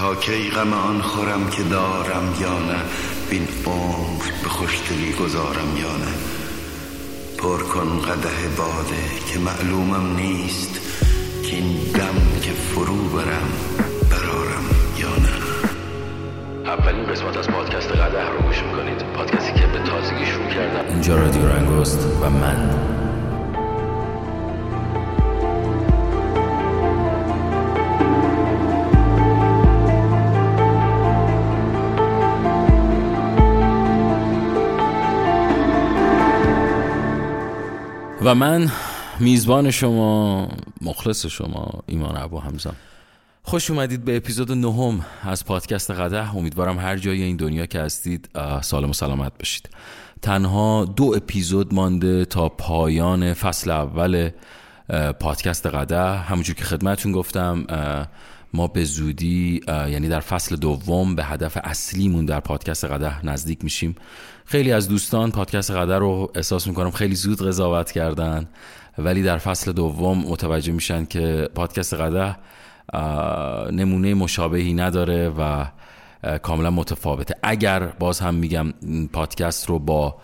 [0.00, 2.78] تا کی غم آن خورم که دارم یا نه
[3.30, 6.12] بین عمر به خوشدلی گذارم یا نه.
[7.38, 9.02] پر کن قده باده
[9.32, 10.80] که معلومم نیست
[11.42, 13.50] که این دم که فرو برم
[14.10, 14.64] برارم
[14.98, 15.34] یا نه.
[16.70, 19.02] اولین قسمت از پادکست قده رو گوش می‌کنید.
[19.16, 20.88] پادکستی که به تازگی شروع کردم.
[20.88, 22.89] اینجا رادیو رنگست و من.
[38.34, 38.70] من
[39.20, 40.48] میزبان شما
[40.80, 42.74] مخلص شما ایمان ابو همزم
[43.42, 48.30] خوش اومدید به اپیزود نهم از پادکست قده امیدوارم هر جای این دنیا که هستید
[48.62, 49.70] سالم و سلامت باشید
[50.22, 54.30] تنها دو اپیزود مانده تا پایان فصل اول
[55.20, 57.66] پادکست قده همونجور که خدمتون گفتم
[58.54, 63.94] ما به زودی یعنی در فصل دوم به هدف اصلیمون در پادکست قده نزدیک میشیم.
[64.44, 68.48] خیلی از دوستان پادکست قدر رو احساس می‌کنم خیلی زود قضاوت کردن
[68.98, 72.36] ولی در فصل دوم متوجه میشن که پادکست قدر
[73.72, 75.64] نمونه مشابهی نداره و
[76.42, 77.34] کاملا متفاوته.
[77.42, 78.72] اگر باز هم میگم
[79.12, 80.16] پادکست رو با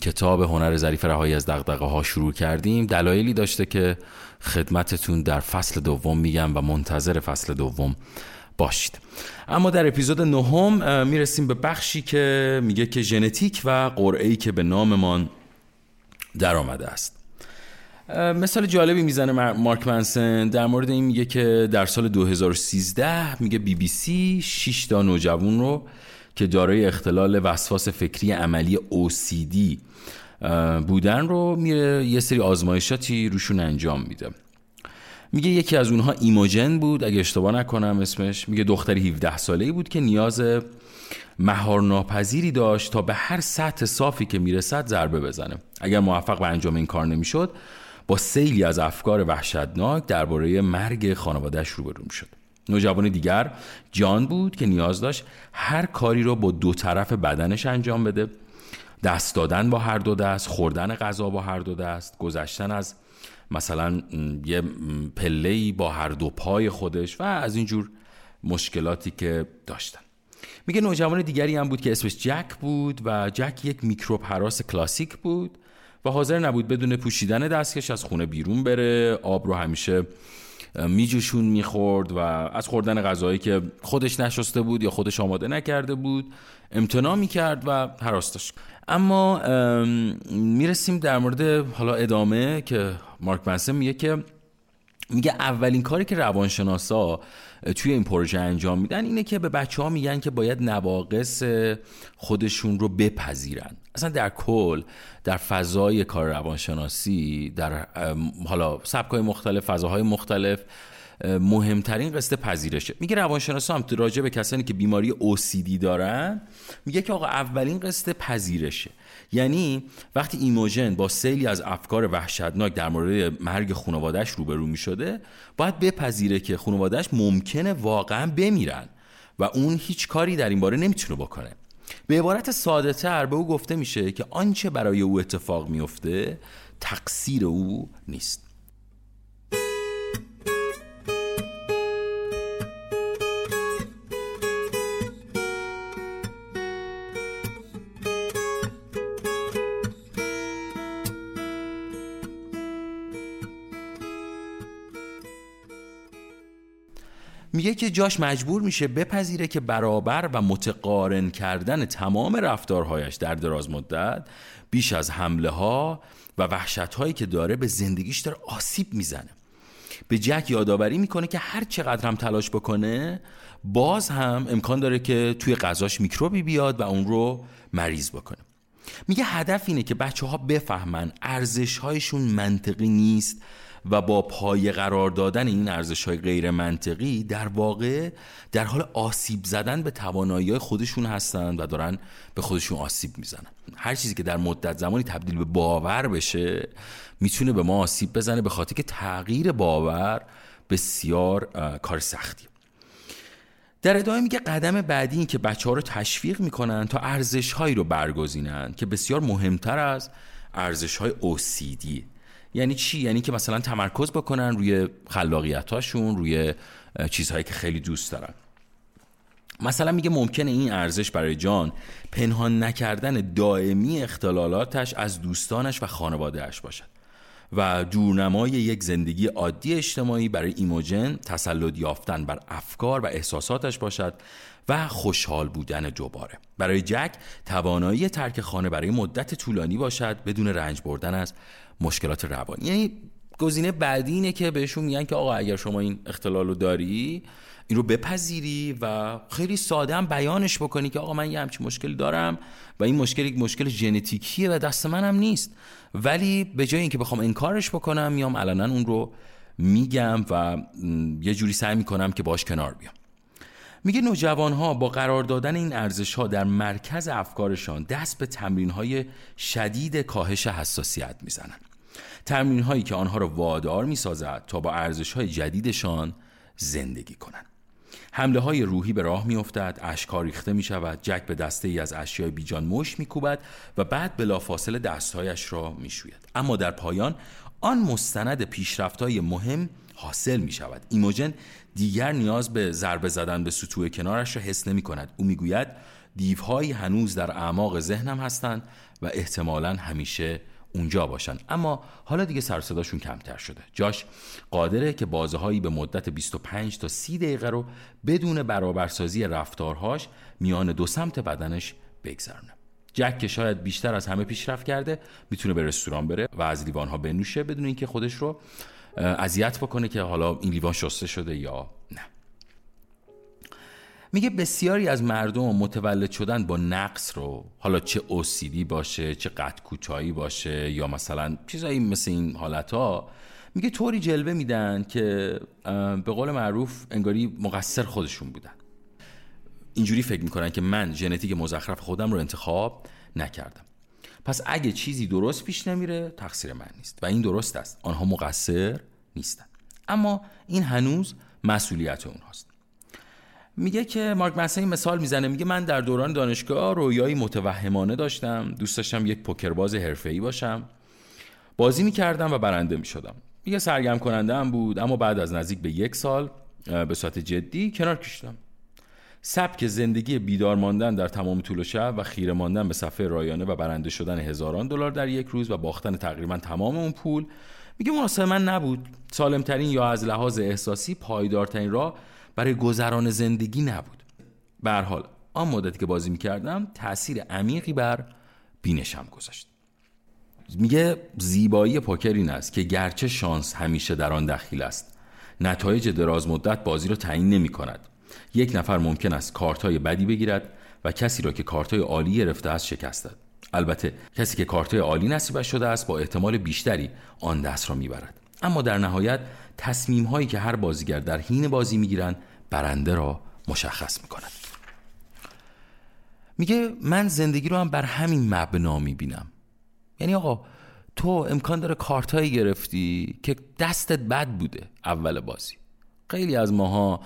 [0.00, 3.96] کتاب هنر ظریف رهایی از دغدغه ها شروع کردیم دلایلی داشته که
[4.42, 7.96] خدمتتون در فصل دوم میگم و منتظر فصل دوم
[8.58, 8.98] باشید.
[9.48, 14.62] اما در اپیزود نهم می‌رسیم به بخشی که میگه که ژنتیک و قرعه که به
[14.62, 15.28] ناممان
[16.38, 17.16] در آمده است
[18.16, 20.48] مثال جالبی می‌زنه مارک منسن.
[20.48, 25.60] در مورد این میگه که در سال 2013 میگه بی بی سی 6 تا نوجوان
[25.60, 25.86] رو
[26.36, 29.78] که دارای اختلال وسواس فکری عملی OCD
[30.86, 34.30] بودن رو میره یه سری آزمایشاتی روشون انجام میده.
[35.32, 38.48] میگه یکی از اونها ایموجن بود اگه اشتباه نکنم اسمش.
[38.48, 40.42] میگه دختری 17 ساله بود که نیاز
[41.38, 45.56] مهار ناپذیری داشت تا به هر سطح صافی که می‌رسد ضربه بزنه.
[45.80, 47.50] اگر موفق به انجام این کار نمی‌شد
[48.06, 52.28] با سیلی از افکار وحشتناک درباره مرگ خانوادهش روبرو شد
[52.68, 53.50] نوجوان دیگر
[53.92, 58.26] جان بود که نیاز داشت هر کاری رو با دو طرف بدنش انجام بده.
[59.02, 62.94] دست دادن با هر دو دست خوردن غذا با هر دو دست گذشتن از
[63.50, 64.02] مثلا
[64.44, 64.62] یه
[65.16, 67.90] پلهی با هر دو پای خودش و از اینجور
[68.44, 70.00] مشکلاتی که داشتن.
[70.66, 75.16] میگه نوجوان دیگری هم بود که اسمش جک بود و جک یک میکروب حراس کلاسیک
[75.16, 75.58] بود
[76.04, 79.18] و حاضر نبود بدون پوشیدن دستکش از خونه بیرون بره.
[79.22, 80.06] آب رو همیشه
[80.88, 86.32] میجوشون می‌خورد و از خوردن غذایی که خودش نشسته بود یا خودش آماده نکرده بود
[86.72, 88.54] امتناع می‌کرد و حراس داشت.
[88.88, 89.38] اما
[90.30, 94.24] می‌رسیم در مورد حالا ادامه که مارک منسن میگه که
[95.10, 97.20] میگه اولین کاری که روانشناسا
[97.76, 101.42] توی این پروژه انجام میدن اینه که به بچه ها میگن که باید نواقص
[102.16, 103.76] خودشون رو بپذیرن.
[103.94, 104.82] اصلا در کل
[105.24, 107.86] در فضای کار روانشناسی در
[108.46, 110.60] حالا سبکای مختلف فضاهای مختلف
[111.24, 112.94] مهمترین قصد پذیرشه.
[113.00, 116.40] میگه روانشناس هم راجع به کسانی که بیماری OCD دارن
[116.86, 118.90] میگه که آقا اولین قصد پذیرشه.
[119.32, 119.84] یعنی
[120.14, 125.20] وقتی ایموژن با سیلی از افکار وحشتناک در مورد مرگ خانوادهش روبرو می‌شده
[125.56, 128.88] باید بپذیره که خانوادهش ممکنه واقعا بمیرن
[129.38, 131.50] و اون هیچ کاری در این باره نمی‌تونه بکنه.
[132.06, 136.38] به عبارت ساده تر به او گفته میشه که آنچه برای او اتفاق میفته
[136.80, 138.51] تقصیر او نیست.
[157.52, 163.70] میگه که جاش مجبور میشه بپذیره که برابر و متقارن کردن تمام رفتارهایش در دراز
[163.70, 164.26] مدت
[164.70, 166.02] بیش از حمله ها
[166.38, 169.30] و وحشت هایی که داره به زندگیش داره آسیب می‌زنه.
[170.08, 173.20] به جک یادآوری می‌کنه که هر چقدر هم تلاش بکنه
[173.64, 178.38] باز هم امکان داره که توی غذاش میکروبی بیاد و اون رو مریض بکنه.
[179.08, 183.42] میگه هدف اینه که بچه ها بفهمن ارزش هایشون منطقی نیست
[183.90, 188.10] و با پایه قرار دادن این ارزش های غیر منطقی در واقع
[188.52, 191.98] در حال آسیب زدن به توانایی خودشون هستند و دارن
[192.34, 193.50] به خودشون آسیب می‌زنن.
[193.76, 196.68] هر چیزی که در مدت زمانی تبدیل به باور بشه
[197.20, 200.22] می‌تونه به ما آسیب بزنه به خاطر که تغییر باور
[200.70, 201.48] بسیار
[201.82, 202.46] کار سختی.
[203.82, 207.74] در ادامه میگه قدم بعدی این که بچه ها رو تشویق می‌کنن تا ارزش هایی
[207.74, 210.10] رو برگزینن که بسیار مهمتر از
[210.54, 212.11] ارزش های OCD
[212.54, 216.54] یعنی چی؟ یعنی که مثلا تمرکز بکنن روی خلاقیتاشون روی
[217.10, 218.34] چیزهایی که خیلی دوست دارن.
[219.60, 221.72] مثلا میگه ممکنه این ارزش برای جان
[222.12, 226.92] پنهان نکردن دائمی اختلالاتش از دوستانش و خانوادهش باشد
[227.52, 234.14] و دورنمای یک زندگی عادی اجتماعی برای ایموجن تسلط یافتن بر افکار و احساساتش باشد
[234.68, 236.38] و خوشحال بودن دوباره.
[236.58, 237.12] برای جک
[237.46, 241.32] توانایی ترک خانه برای مدت طولانی باشد بدون رنج بردن از
[241.82, 242.66] مشکلات روانی.
[242.66, 242.92] یعنی
[243.38, 247.22] گزینه بعدی اینه که بهشون میگن که آقا اگر شما این اختلال رو داری
[247.66, 251.94] این رو بپذیری و خیلی ساده هم بیانش بکنی که آقا من یه همچین مشکلی
[251.94, 252.38] دارم
[252.80, 255.52] و این مشکل یک مشکل ژنتیکیه و دست منم نیست.
[255.94, 259.12] ولی به جای اینکه بخوام انکارش بکنم میام علنا اون رو
[259.58, 260.56] میگم و
[261.20, 262.94] یه جوری سعی می‌کنم که باش کنار بیام.
[263.84, 268.70] میگه نوجوان ها با قرار دادن این ارزش ها در مرکز افکارشان دست به تمرین
[268.70, 269.04] های
[269.36, 271.56] شدید کاهش حساسیت می‌زنن.
[272.26, 276.14] تمرین هایی که آنها را وادار می‌سازد تا با ارزش های جدیدشان
[276.56, 277.46] زندگی کنند.
[278.12, 281.92] حمله های روحی به راه میافتد اشکار ریخته می شود جک به دسته ای از
[281.92, 283.38] اشیای بیجان مش می کوبد
[283.78, 286.28] و بعد بلافاصله دستهایش را می شوید.
[286.34, 287.14] اما در پایان
[287.60, 291.34] آن مستند پیشرفت های مهم حاصل می شود ایموجن
[291.74, 295.68] دیگر نیاز به ضربه زدن به سطوح کنارش را حس نمی کند او می‌گوید
[296.16, 298.68] دیوهایی هنوز در اعماق ذهنم هستند
[299.02, 300.40] و احتمالا همیشه
[300.74, 301.38] اونجا باشن.
[301.48, 303.60] اما حالا دیگه سر صداشون کمتر شده.
[303.72, 304.04] جاش
[304.50, 307.64] قادره که بازه هایی به مدت 25 تا 30 دقیقه رو
[308.06, 310.08] بدون برابرسازی رفتارهاش
[310.40, 312.54] میان دو سمت بدنش بگذرونه.
[312.94, 314.98] جک که شاید بیشتر از همه پیشرفت کرده
[315.30, 318.40] می‌تونه به رستوران بره و از لیوان ها بنوشه بدون اینکه خودش رو
[318.96, 322.00] اذیت بکنه که حالا این لیوان شسته شده یا نه.
[324.14, 327.44] میگه بسیاری از مردم متولد شدن با نقص رو.
[327.58, 333.10] حالا چه اوسیدی باشه چه قد کوتاهی باشه یا مثلا چیزایی مثل این حالت ها
[333.54, 335.40] میگه طوری جلوه میدن که
[336.04, 338.52] به قول معروف انگاری مقصر خودشون بودن.
[339.74, 343.64] اینجوری فکر می‌کنن که من ژنتیک مزخرف خودم رو انتخاب نکردم.
[344.24, 346.98] پس اگه چیزی درست پیش نمیره تقصیر من نیست.
[347.02, 347.78] و این درست است.
[347.82, 348.80] آنها مقصر
[349.16, 349.44] نیستن.
[349.88, 352.51] اما این هنوز مسئولیت اونهاست.
[353.56, 358.76] میگه که مارک مسایی مثال می‌زنه میگه من در دوران دانشگاه رویایی متوهمانه داشتم دوست
[358.76, 360.62] داشتم یک پوکرباز حرفه‌ای باشم.
[361.56, 363.14] بازی می‌کردم و برنده می‌شدم.
[363.44, 366.30] میگه سرگرم کننده هم بود اما بعد از نزدیک به یک سال
[366.88, 368.34] به صورت جدی کنار کشیدم.
[369.22, 373.44] سبک زندگی بیدار ماندن در تمام طول و شب و خیره ماندن به صفحه رایانه
[373.44, 377.26] و برنده شدن هزاران دلار در یک روز و باختن تقریبا تمام اون پول.
[377.78, 378.88] میگه مناسب من نبود.
[379.12, 381.94] سالمترین یا از لحاظ احساسی پایدارترین راه
[382.36, 384.02] برای گذران زندگی نبود.
[384.62, 388.04] به حال آن مدتی که بازی می‌کردم تاثیر عمیقی بر
[388.62, 389.48] بینشم گذاشت.
[390.54, 394.98] میگه زیبایی پوکر این است که گرچه شانس همیشه در آن دخیل است
[395.40, 397.78] نتایج دراز مدت بازی را تعیین نمی کند
[398.34, 400.52] یک نفر ممکن است کارت های بدی بگیرد
[400.84, 403.16] و کسی را که کارت های عالی گرفته است شکستد
[403.52, 407.76] البته کسی که کارت های عالی نصیبش شده است با احتمال بیشتری آن دست را
[407.76, 408.20] می‌برد.
[408.42, 409.20] اما در نهایت
[409.58, 412.16] تصمیم هایی که هر بازیگر در حین بازی می‌گیرند
[412.50, 414.32] برنده را مشخص می‌کنند
[416.38, 419.26] میگه من زندگی رو هم بر همین مبنا می‌بینم.
[420.00, 420.44] یعنی آقا
[420.96, 425.54] تو امکان داره کارتایی گرفتی که دستت بد بوده اول بازی.
[426.10, 427.00] خیلی از ماها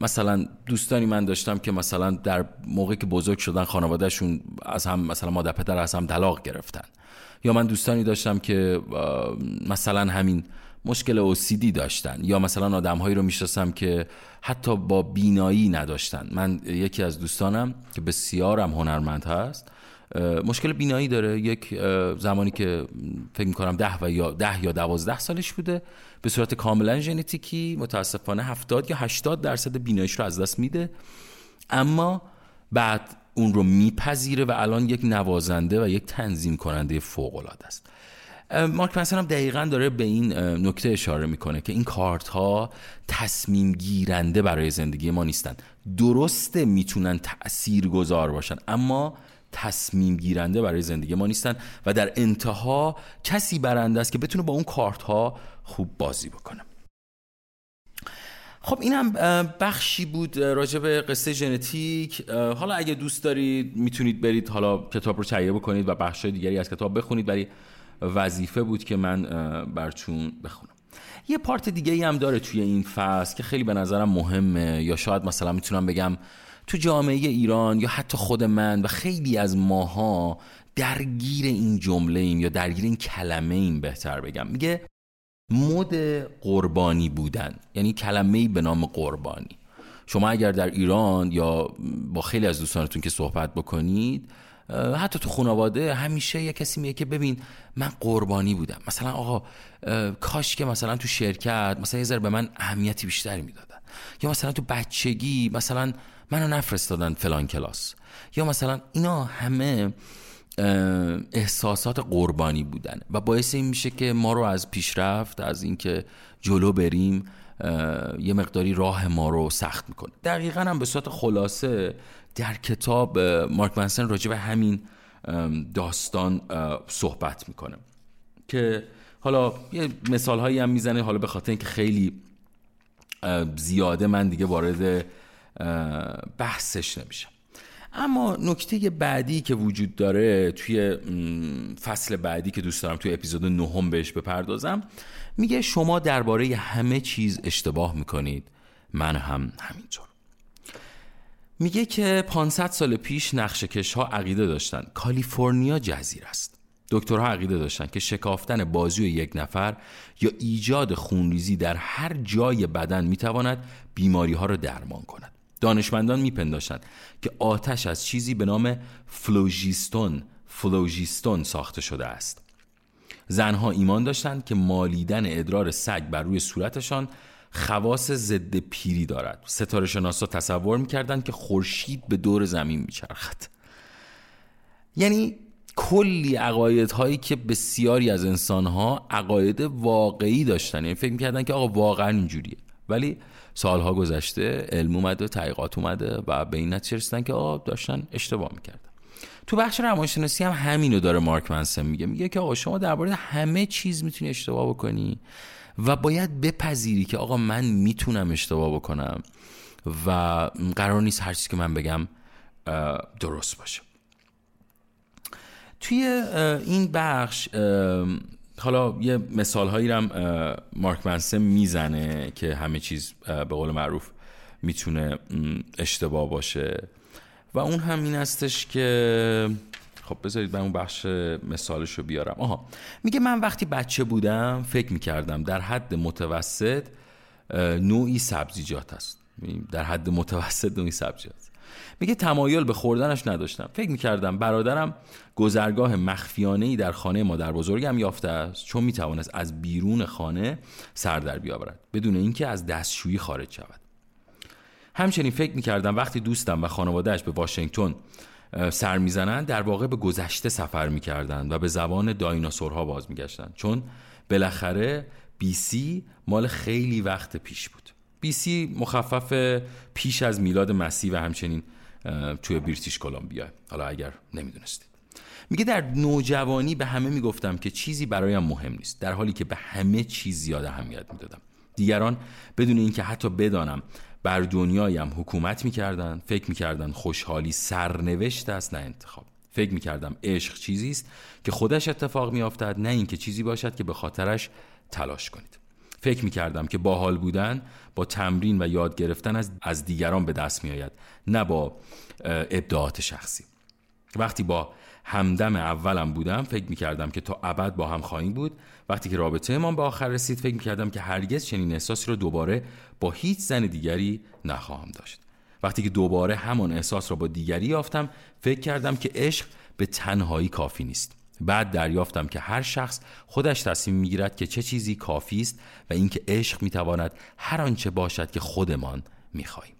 [0.00, 5.30] مثلا دوستانی من داشتم که مثلا در موقعی که بزرگ شدن خانوادهشون از هم مثلا
[5.30, 6.84] مادر پدر از هم طلاق گرفتن.
[7.44, 8.80] یا من دوستانی داشتم که
[9.68, 10.44] مثلا همین
[10.84, 12.20] مشکل اوسیدی داشتن.
[12.22, 14.06] یا مثلا آدمهایی رو می‌شناسم که
[14.40, 16.28] حتی با بینایی نداشتن.
[16.32, 19.68] من یکی از دوستانم که بسیارم هنرمند هست
[20.44, 21.40] مشکل بینایی داره.
[21.40, 21.74] یک
[22.18, 22.86] زمانی که
[23.34, 25.82] فکر می‌کنم ده و یا ده یا دوازده سالش بوده
[26.22, 30.90] به صورت کاملا ژنتیکی متاسفانه هفتاد یا هشتاد درصد بیناییش رو از دست میده.
[31.70, 32.22] اما
[32.72, 37.86] بعد اون رو میپذیره و الان یک نوازنده و یک تنظیم کننده فوق العاده است.
[38.52, 42.70] مارک پنسن هم دقیقا داره به این نکته اشاره می‌کنه که این کارت ها
[43.08, 45.56] تصمیم گیرنده برای زندگی ما نیستن.
[45.96, 49.14] درسته می‌تونن تأثیر گذار باشن اما
[49.52, 51.56] تصمیم گیرنده برای زندگی ما نیستن
[51.86, 56.60] و در انتها کسی برنده است که بتونه با اون کارت ها خوب بازی بکنه.
[58.60, 59.12] خب این هم
[59.60, 62.30] بخشی بود راجع به قصه ژنتیک.
[62.30, 66.70] حالا اگه دوست دارید می‌تونید برید حالا کتاب رو تهیه بکنید و بخش دیگری از
[66.70, 67.48] کتاب بخونید ولی
[68.14, 69.22] وظیفه بود که من
[69.74, 70.72] برچون بخونم.
[71.28, 74.96] یه پارت دیگه ای هم داره توی این فصل که خیلی به نظرم مهمه یا
[74.96, 76.16] شاید مثلا می‌تونم بگم
[76.66, 80.38] تو جامعه ایران یا حتی خود من و خیلی از ماها
[80.76, 84.46] درگیر این جمله ایم یا درگیر این کلمه ایم بهتر بگم.
[84.46, 84.80] میگه
[85.50, 85.94] مد
[86.40, 89.58] قربانی بودن یعنی کلمه به نام قربانی.
[90.06, 91.68] شما اگر در ایران یا
[92.12, 94.30] با خیلی از دوستانتون که صحبت بکنید
[94.96, 97.36] حتی تو خانواده همیشه یه کسی میگه که ببین
[97.76, 98.78] من قربانی بودم.
[98.86, 99.42] مثلا آقا
[100.20, 103.76] کاش که مثلا تو شرکت مثلا یه ذره به من اهمیتی بیشتری می‌دادن.
[104.22, 105.92] یا مثلا تو بچگی مثلا
[106.30, 107.94] منو نفرستادن فلان کلاس.
[108.36, 109.92] یا مثلا اینا همه
[111.32, 116.04] احساسات قربانی بودن و باعث این میشه که ما رو از پیشرفت از اینکه
[116.40, 117.24] جلو بریم
[118.18, 120.12] یه مقداری راه ما رو سخت می‌کنه.
[120.24, 121.94] دقیقا هم به صورت خلاصه
[122.34, 123.18] در کتاب
[123.50, 124.82] مارک منسن راجع به همین
[125.74, 126.40] داستان
[126.86, 127.76] صحبت می‌کنه.
[128.48, 128.84] که
[129.20, 132.12] حالا یه مثال هایی هم می‌زنه حالا به خاطر اینکه خیلی
[133.56, 135.04] زیاده من دیگه وارد
[136.38, 137.28] بحثش نمیشم.
[137.92, 140.96] اما نکته بعدی که وجود داره توی
[141.82, 144.82] فصل بعدی که دوست دارم توی اپیزود نهم بهش بپردازم
[145.36, 148.48] میگه شما درباره همه چیز اشتباه می‌کنید.
[148.92, 150.04] من هم همینطور.
[151.62, 154.86] میگه که 500 سال پیش نقشکش ها عقیده داشتن.
[154.94, 156.58] کالیفرنیا جزیره است.
[156.90, 159.76] دکترها عقیده داشتن که شکافتن بازی یک نفر
[160.20, 163.64] یا ایجاد خونریزی در هر جای بدن می‌تواند
[163.94, 165.32] بیماری ها را درمان کند.
[165.60, 166.86] دانشمندان میپنداشتند
[167.22, 168.76] که آتش از چیزی به نام
[169.06, 172.42] فلوژیستون فلوژیستون ساخته شده است.
[173.28, 177.08] زنها ایمان داشتند که مالیدن ادرار سگ بر روی صورتشان
[177.52, 179.42] خواص ضد پیری دارد.
[179.46, 183.36] ستاره شناسا تصور می‌کردند که خورشید به دور زمین میچرخد.
[184.96, 185.36] یعنی
[185.76, 190.84] کلی عقاید هایی که بسیاری از انسان ها عقاید واقعی داشتن.
[190.84, 192.56] یعنی فکر می‌کردن که آقا واقعا اینجوریه.
[192.88, 193.16] ولی
[193.54, 198.50] سالها گذشته علم اومده تحقیقات اومده و به این نتیجه رسیدن که آقا داشتن اشتباه
[198.54, 198.91] می‌کردن.
[199.46, 202.06] تو بخش روانشناسی هم همینو داره مارک منسن میگه.
[202.06, 205.18] میگه که آقا شما درباره همه چیز می‌تونی اشتباه بکنی
[205.78, 209.22] و باید بپذیری که آقا من می‌تونم اشتباه بکنم
[210.06, 210.10] و
[210.76, 212.08] قرار نیست هر چیزی که من بگم
[213.20, 213.82] درست باشه.
[215.80, 216.02] توی
[216.66, 217.48] این بخش
[218.58, 220.10] حالا یه مثال هایی هم
[220.76, 224.10] مارک منسن می‌زنه که همه چیز به قول معروف
[224.62, 225.18] می‌تونه
[225.78, 226.88] اشتباه باشه.
[227.54, 229.50] و اون هم این هستش که
[230.02, 231.06] خب بذارید به اون بخش
[231.48, 232.36] مثالش رو بیارم.
[232.38, 232.66] آها
[233.04, 236.86] میگه من وقتی بچه بودم فکر می‌کردم در حد متوسط
[237.80, 239.18] نوعی سبزیجات هست.
[239.72, 241.34] در حد متوسط نوعی سبزیجات
[242.00, 243.70] میگه تمایل به خوردنش نداشتم.
[243.72, 244.94] فکر می‌کردم برادرم
[245.34, 250.58] گذرگاه مخفیانه ای در خانه مادر بزرگم یافته است چون می‌توانست از بیرون خانه
[250.94, 253.81] سر در بیاورد بدون اینکه از دستشویی خارج شود.
[254.94, 257.94] همچنین فکر می‌کردم وقتی دوستم و خانوادهش به واشنگتن
[258.70, 263.82] سر می‌زنند در واقع به گذشته سفر می‌کردند و به زبان دایناسورها باز میگشتند چون
[264.30, 265.06] بالاخره
[265.54, 267.90] سی مال خیلی وقت پیش بود.
[268.32, 269.60] سی مخفف
[269.94, 271.62] پیش از میلاد مسیح و همچنین
[272.42, 273.46] توی بریتیش کلمبیا.
[273.70, 274.88] حالا اگر نمی‌دونستید.
[275.50, 279.00] میگه در نوجوانی به همه می‌گفتم که چیزی برایم مهم نیست.
[279.00, 281.40] در حالی که به همه چیز زیاده اهمیت می‌دادم.
[281.76, 282.16] دیگران
[282.58, 283.82] بدون اینکه حتی بدانم
[284.22, 289.26] بر دنیایم حکومت می‌کردن فکر می‌کردن خوشحالی سرنوشت است نه انتخاب.
[289.50, 291.08] فکر می‌کردم عشق چیزی است
[291.44, 294.50] که خودش اتفاق میافتد نه اینکه چیزی باشد که به خاطرش
[294.90, 295.58] تلاش کنید.
[296.00, 297.62] فکر می‌کردم که باحال بودن
[297.94, 300.92] با تمرین و یاد گرفتن از, از دیگران به دست میآید
[301.26, 301.76] نه با
[302.24, 303.44] ابداعات شخصی.
[304.16, 304.72] وقتی با
[305.04, 308.52] همدم اولم بودم فکر می‌کردم که تا ابد با هم خواهیم بود.
[308.88, 312.64] وقتی که رابطه ما به آخر رسید فکر می‌کردم که هرگز چنین احساسی رو دوباره
[313.00, 315.20] با هیچ زن دیگری نخواهم داشت.
[315.62, 320.48] وقتی که دوباره همان احساس را با دیگری یافتم فکر کردم که عشق به تنهایی
[320.48, 321.16] کافی نیست.
[321.40, 326.22] بعد دریافتم که هر شخص خودش تصمیم می‌گیرد که چه چیزی کافی است و اینکه
[326.28, 329.02] عشق می‌تواند هر آنچه باشد که خودمان
[329.34, 329.74] می‌خواهیم.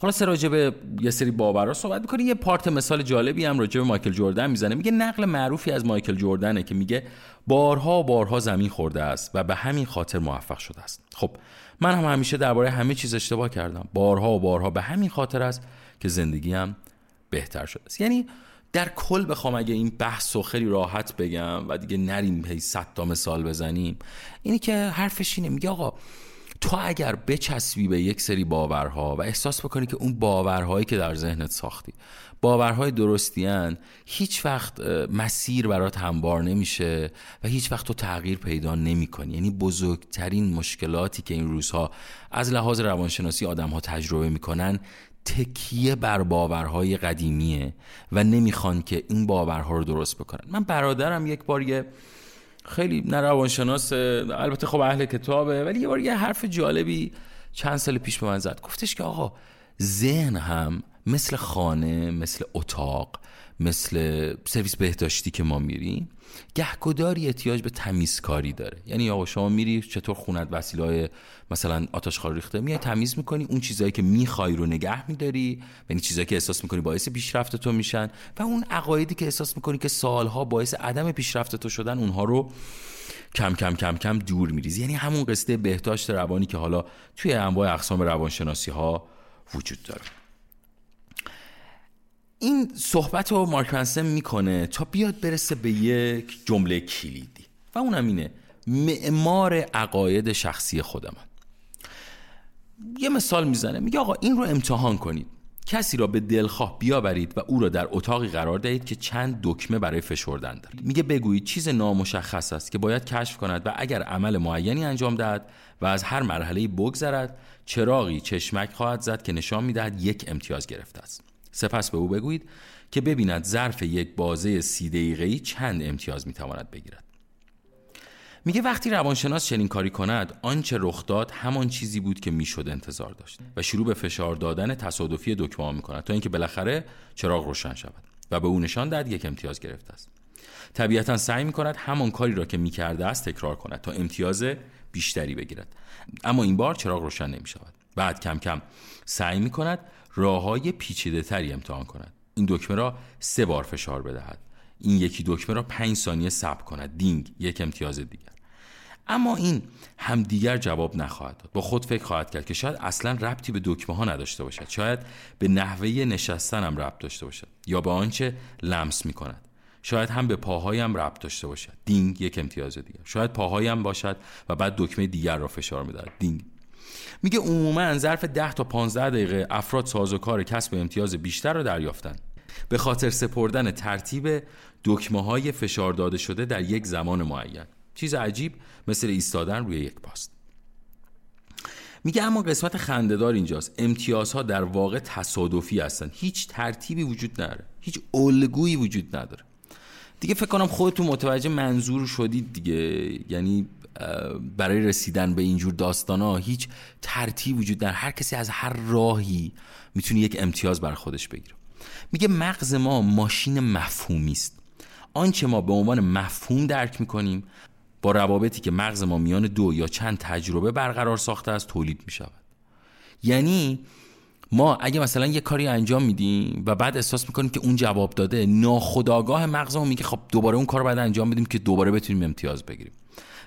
[0.00, 3.86] خلاص راجع به یه سری باورها صحبت می‌کنه یه پارت مثال جالبی هم راجع به
[3.86, 4.74] مایکل جردن می‌زنه.
[4.74, 7.06] میگه نقل معروفی از مایکل جردنه که میگه
[7.46, 11.02] بارها بارها زمین خورده است و به همین خاطر موفق شده است.
[11.14, 11.30] خب
[11.80, 13.88] من هم همیشه درباره همه چیز اشتباه کردم.
[13.94, 15.62] بارها و بارها به همین خاطر است
[16.00, 16.76] که زندگیم
[17.30, 18.00] بهتر شده است.
[18.00, 18.26] یعنی
[18.72, 23.04] در کل بخوام اگه این بحث خیلی راحت بگم و دیگه نریم هی صد تا
[23.04, 23.98] مثال بزنیم
[24.42, 25.48] اینی که حرفش اینه.
[25.48, 25.92] میگه آقا
[26.64, 31.14] تو اگر بچسبی به یک سری باورها و احساس بکنی که اون باورهایی که در
[31.14, 31.92] ذهنت ساختی
[32.40, 34.80] باورهای درستیان هیچ وقت
[35.12, 37.10] مسیر برات همبار نمیشه
[37.44, 39.34] و هیچ وقت تو تغییر پیدا نمی‌کنی.
[39.34, 41.90] یعنی بزرگترین مشکلاتی که این روزها
[42.30, 44.78] از لحاظ روانشناسی آدم ها تجربه می‌کنن
[45.24, 47.74] تکیه بر باورهای قدیمیه
[48.12, 50.50] و نمی‌خوان که این باورها رو درست بکنن.
[50.50, 51.86] من برادرم یک بار یه
[52.64, 57.12] خیلی نه روانشناس البته خب اهل کتابه ولی یه بار یه حرف جالبی
[57.52, 58.60] چند سال پیش به من زد.
[58.62, 59.32] گفتش که آقا
[59.82, 63.20] ذهن هم مثل خانه مثل اتاق
[63.60, 66.08] مثل سرویس بهداشتی که ما میریم
[66.54, 68.78] گهگداری احتیاج به تمیزکاری داره.
[68.86, 71.10] یعنی آقا شما میری چطور خونت وسیله
[71.50, 76.26] مثلا آتش ریخته؟ میای تمیز می‌کنی اون چیزایی که می‌خوای رو نگه میداری یعنی چیزایی
[76.26, 80.44] که احساس می‌کنی باعث پیشرفت تو میشن و اون عقایدی که احساس می‌کنی که سالها
[80.44, 82.52] باعث عدم پیشرفت تو شدن اونها رو
[83.34, 84.80] کم کم کم کم دور میریزی.
[84.80, 86.84] یعنی همون قصه بهداشت روانی که حالا
[87.16, 89.08] توی انواع اقسام روانشناسی ها
[89.54, 90.02] وجود داره.
[92.44, 97.44] این صحبت رو مارک منسن می‌کنه تا بیاد برسه به یک جمله کلیدی.
[97.74, 98.30] و اونم اینه
[98.66, 101.16] معمار عقاید شخصی خودم
[102.98, 105.26] یه مثال می‌زنه میگه آقا این رو امتحان کنید.
[105.66, 109.78] کسی را به دلخواه بیاورید و او را در اتاقی قرار دهید که چند دکمه
[109.78, 110.80] برای فشردن دارد.
[110.82, 115.48] میگه بگویید چیز نامشخص است که باید کشف کند و اگر عمل معینی انجام دهد
[115.80, 121.00] و از هر مرحله بگذرد چراغی چشمک خواهد زد که نشان می‌دهد یک امتیاز گرفته
[121.00, 121.33] است.
[121.54, 122.48] سپس به او بگویید
[122.90, 127.04] که ببیند ظرف یک بازه سی دقیقه‌ای چند امتیاز می‌تواند بگیرد.
[128.44, 133.12] میگه وقتی روانشناس چنین کاری کند آنچه رخ داد همان چیزی بود که می‌شد انتظار
[133.12, 136.84] داشت و شروع به فشار دادن تصادفی دکمه می‌کند تا اینکه بالاخره
[137.14, 140.08] چراغ روشن شود و به او نشان داد یک امتیاز گرفته است.
[140.74, 144.44] طبیعتا سعی می‌کند همان کاری را که می‌کرده است تکرار کند تا امتیاز
[144.92, 145.76] بیشتری بگیرد.
[146.24, 148.62] اما این بار چراغ روشن نمی شود بعد کم کم
[149.04, 149.78] سعی می کند
[150.14, 152.12] راه های پیچیده تری امتحان کند.
[152.34, 154.38] این دکمه را سه بار فشار بدهد.
[154.78, 156.98] این یکی دکمه را پنج ثانیه صبر کند.
[156.98, 158.24] دینگ یک امتیاز دیگر.
[159.06, 159.62] اما این
[159.98, 161.52] هم دیگر جواب نخواهد داد.
[161.52, 164.68] با خود فکر خواهد کرد که شاید اصلا ربطی به دکمه ها نداشته باشد.
[164.68, 164.98] شاید
[165.38, 169.48] به نحوه نشستن هم ربط داشته باشد یا به آنچه لمس می کند
[169.82, 171.72] شاید هم به پاهایم ربط داشته باشد.
[171.84, 173.00] دینگ یک امتیاز دیگر.
[173.04, 174.16] شاید پاهایم باشد
[174.48, 176.12] و بعد دکمه دیگر را فشار می‌دهد.
[176.18, 176.44] دینگ.
[177.22, 182.16] میگه عموما ظرف 10 تا 15 دقیقه افراد سازوکار کسب امتیاز بیشتر را دریافتن.
[182.68, 184.42] به خاطر سپردن ترتیب
[184.84, 187.64] دکمه های فشار داده شده در یک زمان معین.
[187.94, 188.54] چیز عجیب
[188.88, 190.30] مثل ایستادن روی یک پاست.
[192.04, 193.74] میگه اما قسمت خندهدار اینجاست.
[193.78, 196.10] امتیازها در واقع تصادفی هستن.
[196.14, 197.64] هیچ ترتیبی وجود نداره.
[197.80, 199.44] هیچ الگویی وجود نداره.
[200.20, 203.20] دیگه فکر کنم خودتون متوجه منظور شدید دیگه.
[203.28, 203.66] یعنی
[204.56, 206.68] برای رسیدن به اینجور داستان ها هیچ
[207.02, 209.52] ترتیب وجود در هر کسی از هر راهی
[209.94, 211.54] می‌تونه یک امتیاز بر خودش بگیره.
[212.12, 214.58] میگه مغز ما ماشین مفهومی است.
[215.14, 217.44] آنچه ما به عنوان مفهوم درک می‌کنیم
[218.02, 222.42] با روابطی که مغز ما میان دو یا چند تجربه برقرار ساخته است تولید می‌شود.
[223.22, 223.78] یعنی
[224.52, 228.46] ما اگه مثلا یه کاری انجام میدیم و بعد احساس می‌کنیم که اون جواب داده
[228.46, 232.62] ناخداگاه مغزمون میگه خب دوباره اون کار رو بعد انجام بدیم که دوباره بتونیم امتیاز
[232.62, 232.92] بگیریم.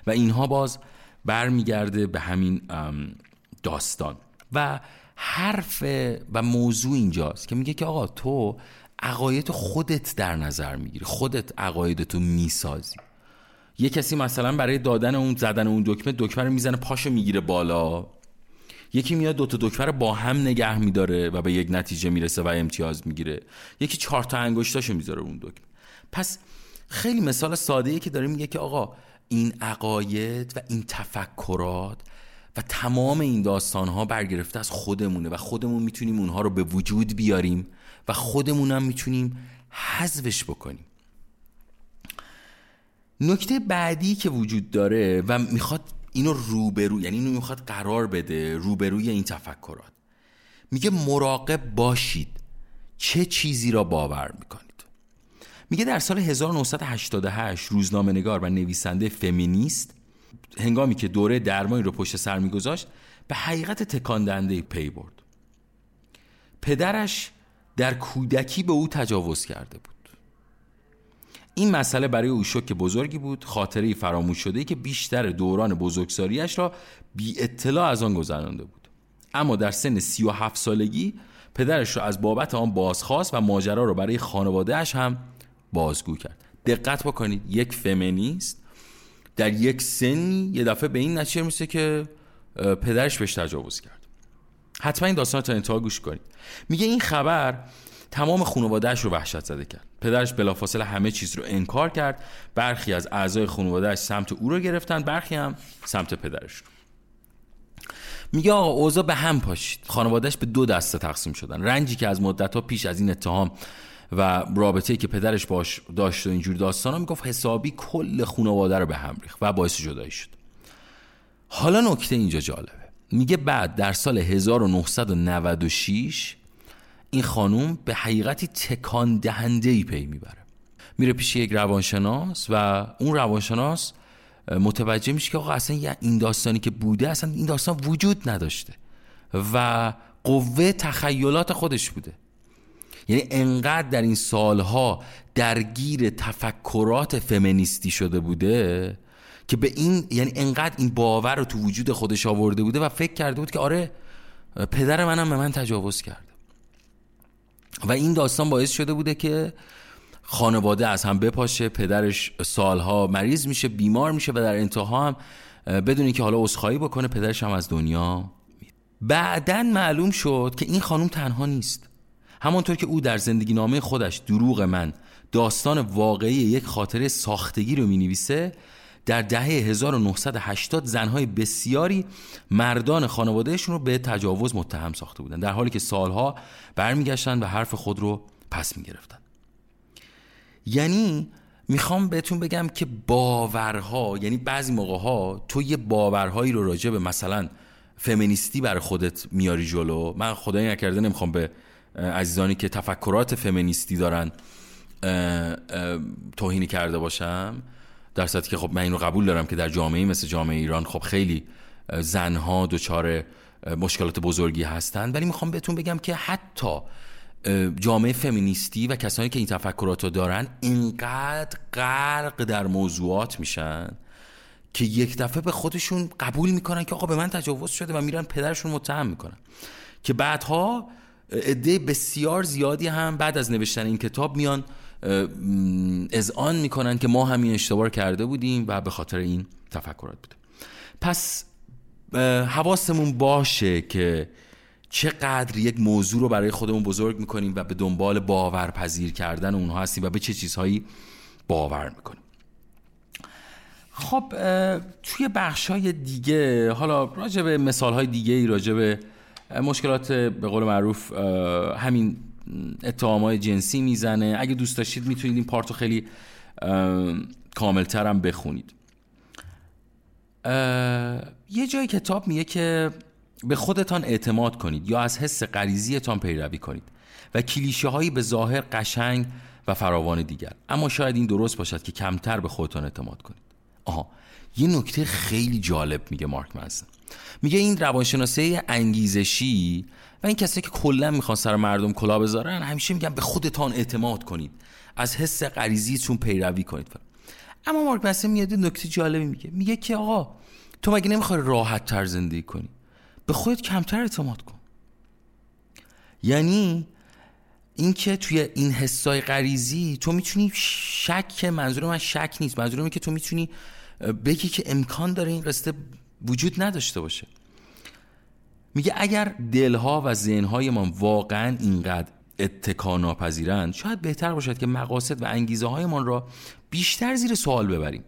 [0.08, 0.78] و اینها باز
[1.24, 2.60] برمیگرده به همین
[3.62, 4.16] داستان.
[4.52, 4.80] و
[5.14, 5.82] حرف
[6.32, 8.56] و موضوع اینجاست که میگه که آقا تو
[9.02, 12.96] عقاید خودت در نظر می‌گیری خودت عقایدتو می‌سازی.
[13.78, 18.06] یه کسی مثلا برای دادن اون زدن اون دکمه دکمه رو می‌زنه پاشو می‌گیره بالا.
[18.92, 22.42] یکی میاد دو تا دکمه رو با هم نگه میداره و به یک نتیجه می‌رسه
[22.42, 23.40] و امتیاز می‌گیره.
[23.80, 25.66] یکی چهار تا انگشتاشو می‌ذاره اون دکمه.
[26.12, 26.38] پس
[26.88, 28.92] خیلی مثال ساده ای که داره میگه که آقا
[29.28, 32.00] این عقاید و این تفکرات
[32.56, 37.16] و تمام این داستان ها برگرفته از خودمونه و خودمون می‌تونیم اونها رو به وجود
[37.16, 37.66] بیاریم
[38.08, 39.38] و خودمون هم می‌تونیم
[39.70, 40.84] حذفش بکنیم.
[43.20, 49.10] نکته بعدی که وجود داره و می‌خواد اینو روبرو یعنی اینو می‌خواد قرار بده روبروی
[49.10, 49.92] این تفکرات.
[50.70, 52.28] میگه مراقب باشید.
[52.98, 54.67] چه چیزی را باور می‌کنید؟
[55.70, 59.94] میگه در سال 1988 روزنامه نگار و نویسنده فمینیست
[60.58, 62.86] هنگامی که دوره درمانی رو پشت سر میگذاشت
[63.28, 65.12] به حقیقت تکاندنده پی برد.
[66.62, 67.30] پدرش
[67.76, 69.94] در کودکی به او تجاوز کرده بود.
[71.54, 76.58] این مسئله برای او شک بزرگی بود خاطره فراموش شده ای که بیشتر دوران بزرگسالیش
[76.58, 76.72] را
[77.14, 78.88] بی اطلاع از آن گذرانده بود.
[79.34, 81.14] اما در سن 37 سالگی
[81.54, 85.18] پدرش را از بابت آن بازخواست و ماجرا را برای خانوادهش هم
[85.72, 86.44] بازگو کرد.
[86.66, 88.62] دقت بکنید یک فمینیست
[89.36, 92.08] در یک سنی یه دفعه به این نتیجه میسه که
[92.56, 93.98] پدرش بهش تجاوز کرد.
[94.80, 96.20] حتما این داستان تا انتها گوش کنید.
[96.68, 97.64] میگه این خبر
[98.10, 99.86] تمام خانوادهش رو وحشت زده کرد.
[100.00, 102.24] پدرش بلافاصله همه چیز رو انکار کرد.
[102.54, 105.54] برخی از اعضای خانوادهش سمت او رو گرفتن برخی هم
[105.84, 106.66] سمت پدرش رو.
[108.32, 109.80] میگه آقا اوضاع به هم پاشید.
[109.86, 111.62] خانوادهش به دو دسته تقسیم شدن.
[111.62, 113.50] رنجی که از مدت ها پیش از این اتهام
[114.12, 118.96] و رابطه که پدرش باش داشت و اینجور داستانا می‌گفت حسابی کل خانواده رو به
[118.96, 120.28] هم ریخت و باعث جدایی شد.
[121.48, 122.72] حالا نکته اینجا جالبه.
[123.12, 126.36] میگه بعد در سال 1996
[127.10, 130.38] این خانوم به حقیقتی تکان دهنده ای پی می‌بره.
[130.98, 133.92] میره پیش یک روانشناس و اون روانشناس
[134.50, 138.74] متوجه میشه که آقا اصلا این داستانی که بوده اصلا این داستان وجود نداشته
[139.54, 139.92] و
[140.24, 142.12] قوه تخیلات خودش بوده.
[143.08, 145.02] یعنی انقدر در این سالها
[145.34, 148.98] درگیر تفکرات فمینیستی شده بوده
[149.48, 153.12] که به این یعنی انقدر این باور رو تو وجود خودش آورده بوده و فکر
[153.12, 153.90] کرده بود که آره
[154.70, 156.28] پدر منم به من تجاوز کرده.
[157.84, 159.52] و این داستان باعث شده بوده که
[160.22, 165.16] خانواده از هم بپاشه پدرش سالها مریض میشه بیمار میشه و در انتها هم
[165.80, 168.30] بدونی که حالا عذرخواهی بکنه پدرش هم از دنیا
[169.00, 171.87] بعدا معلوم شد که این خانم تنها نیست.
[172.42, 174.92] همانطور که او در زندگی نامه خودش دروغ من
[175.32, 178.52] داستان واقعی یک خاطره ساختگی رو می نویسه
[179.06, 182.04] در دهه 1980 زنهای بسیاری
[182.50, 186.34] مردان خانوادهشون رو به تجاوز متهم ساخته بودن در حالی که سالها
[186.76, 189.18] برمیگشتن و حرف خود رو پس می‌گرفتن.
[190.66, 191.28] یعنی
[191.68, 196.98] می‌خوام بهتون بگم که باورها یعنی بعضی موقع ها تو یه باورهایی رو راجع به
[196.98, 197.48] مثلا
[197.96, 200.14] فمینیستی برای خودت میاری جلو.
[200.16, 201.50] من خدایی نکرده نمی‌خوام به
[201.98, 204.30] عزیزانی که تفکرات فمینیستی دارن
[206.36, 207.62] توهینی کرده باشم
[208.14, 211.44] در که خب من اینو قبول دارم که در جامعه مثل جامعه ایران خب خیلی
[212.00, 213.22] زنها دچار
[213.76, 216.80] مشکلات بزرگی هستند ولی می‌خوام بهتون بگم که حتی
[217.80, 223.88] جامعه فمینیستی و کسانی که این تفکرات رو دارن اینقدر غرق در موضوعات میشن
[224.74, 228.22] که یک دفعه به خودشون قبول می‌کنن که آقا به من تجاوز شده و میرن
[228.22, 229.36] پدرشون متهم می‌کنن.
[230.02, 230.88] که بعدها
[231.32, 234.64] عده بسیار زیادی هم بعد از نوشتن این کتاب میان
[236.34, 240.36] آن می‌کنن که ما همین اشتباه کرده بودیم و به خاطر این تفکرات بوده
[241.00, 241.44] پس
[242.46, 244.28] حواسمون باشه که
[244.90, 250.04] چقدر یک موضوع رو برای خودمون بزرگ می‌کنیم و به دنبال باورپذیر کردن اونها هستیم
[250.04, 250.84] و به چه چیزهایی
[251.48, 252.22] باور می‌کنیم.
[253.92, 254.34] خب
[255.02, 259.00] توی بخش های دیگه حالا راجع به مثال های دیگه ای راجع به
[259.50, 261.12] مشکلات به قول معروف
[261.76, 262.16] همین
[262.84, 264.36] اتهام های جنسی می‌زنه.
[264.38, 266.06] اگه دوست داشتید می‌تونید این پارتو خیلی
[267.54, 268.72] کاملتر بخونید.
[271.50, 272.90] یه جای کتاب میگه که
[273.44, 276.82] به خودتان اعتماد کنید یا از حس غریزیتان پیروی کنید
[277.34, 279.26] و کلیشه هایی به ظاهر قشنگ
[279.68, 280.52] و فراوان دیگر.
[280.68, 283.42] اما شاید این درست باشد که کمتر به خودتان اعتماد کنید.
[283.84, 284.08] آها
[284.56, 286.86] یه نکته خیلی جالب میگه مارک منسن
[287.42, 289.86] میگه این روانشناسی انگیزشی
[290.22, 294.24] و این کسی که کلا می‌خوان سر مردم کلا بذارن همیشه میگن به خودتان اعتماد
[294.24, 294.50] کنید.
[294.96, 296.88] از حس غریزیتون پیروی کنید.
[297.66, 299.50] اما مارک منسن میاد نکته جالبی میگه.
[299.50, 300.36] میگه که آقا
[300.82, 302.68] تو مگه نمی‌خوای راحت تر زندگی کنی؟
[303.26, 304.54] به خودت کمتر اعتماد کن.
[306.22, 306.86] یعنی
[307.74, 312.58] اینکه توی این حسای غریزی تو می‌تونی شک منظور من شک نیست.
[312.58, 313.50] منظور که تو می‌تونی
[314.24, 315.72] بگی که امکان داره این قصه
[316.26, 317.26] وجود نداشته باشه.
[318.74, 325.22] میگه اگر دلها و ذهنهای ما واقعا اینقدر اتکا ناپذیرند شاید بهتر باشد که مقاصد
[325.22, 326.28] و انگیزه هایمان را
[326.70, 328.04] بیشتر زیر سوال ببریم.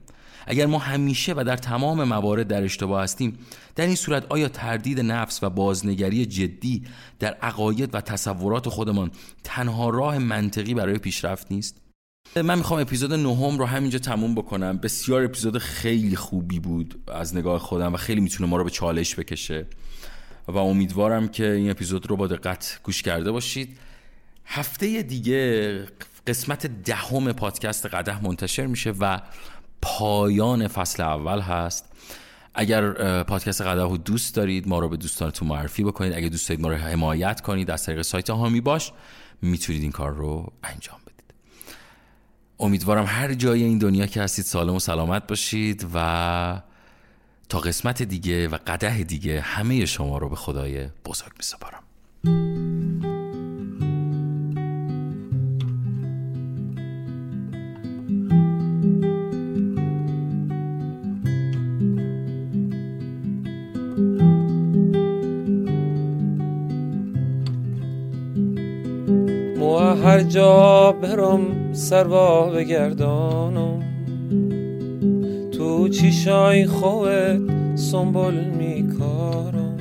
[0.46, 3.38] اگر ما همیشه و در تمام موارد در اشتباه هستیم
[3.76, 6.82] در این صورت آیا تردید نفس و بازنگری جدی
[7.18, 9.10] در عقاید و تصورات خودمان
[9.44, 11.76] تنها راه منطقی برای پیشرفت نیست؟
[12.36, 14.78] من می‌خوام اپیزود نهم رو همینجا تموم بکنم.
[14.78, 19.14] بسیار اپیزود خیلی خوبی بود از نگاه خودم و خیلی می‌تونه ما رو به چالش
[19.14, 19.66] بکشه.
[20.48, 23.78] و امیدوارم که این اپیزود رو با دقت گوش کرده باشید.
[24.44, 25.86] هفته دیگه
[26.26, 29.20] قسمت دهم پادکست قده منتشر میشه و
[29.82, 31.84] پایان فصل اول هست.
[32.54, 36.12] اگر پادکست قده دوست دارید ما رو به دوستانتون معرفی بکنید.
[36.12, 38.92] اگر دوست دارید ما رو حمایت کنید از طریق سایت هامی باش
[39.42, 40.99] می‌تونید این کار رو انجام
[42.60, 46.62] امیدوارم هر جای این دنیا که هستید سالم و سلامت باشید و
[47.48, 51.82] تا قسمت دیگه و قده دیگه همه شما رو به خدای بزرگ میسپارم.
[70.20, 73.82] هر جا برم سروا بگردانم
[75.52, 77.40] تو چیشای خوت
[77.74, 79.76] سنبول میکارم.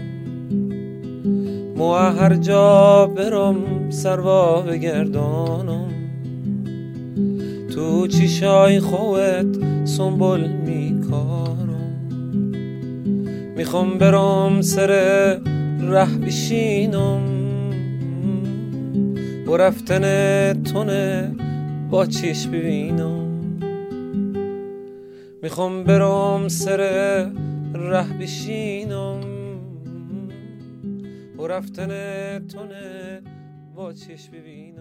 [1.75, 5.91] مو هر جا برم سروا بگردانم
[7.75, 12.09] تو چیشای خوت سنبول میکارم.
[13.57, 14.87] می‌خوام برام سر
[15.81, 17.28] ره بشینم.
[19.49, 21.35] با رفتن تونه
[21.89, 23.29] با چیش ببینم
[25.41, 26.77] می‌خوام برام سر
[27.73, 29.21] ره بشینم.
[31.37, 31.87] و رفتن
[32.47, 33.21] تونه
[33.75, 34.78] با چیش ببینم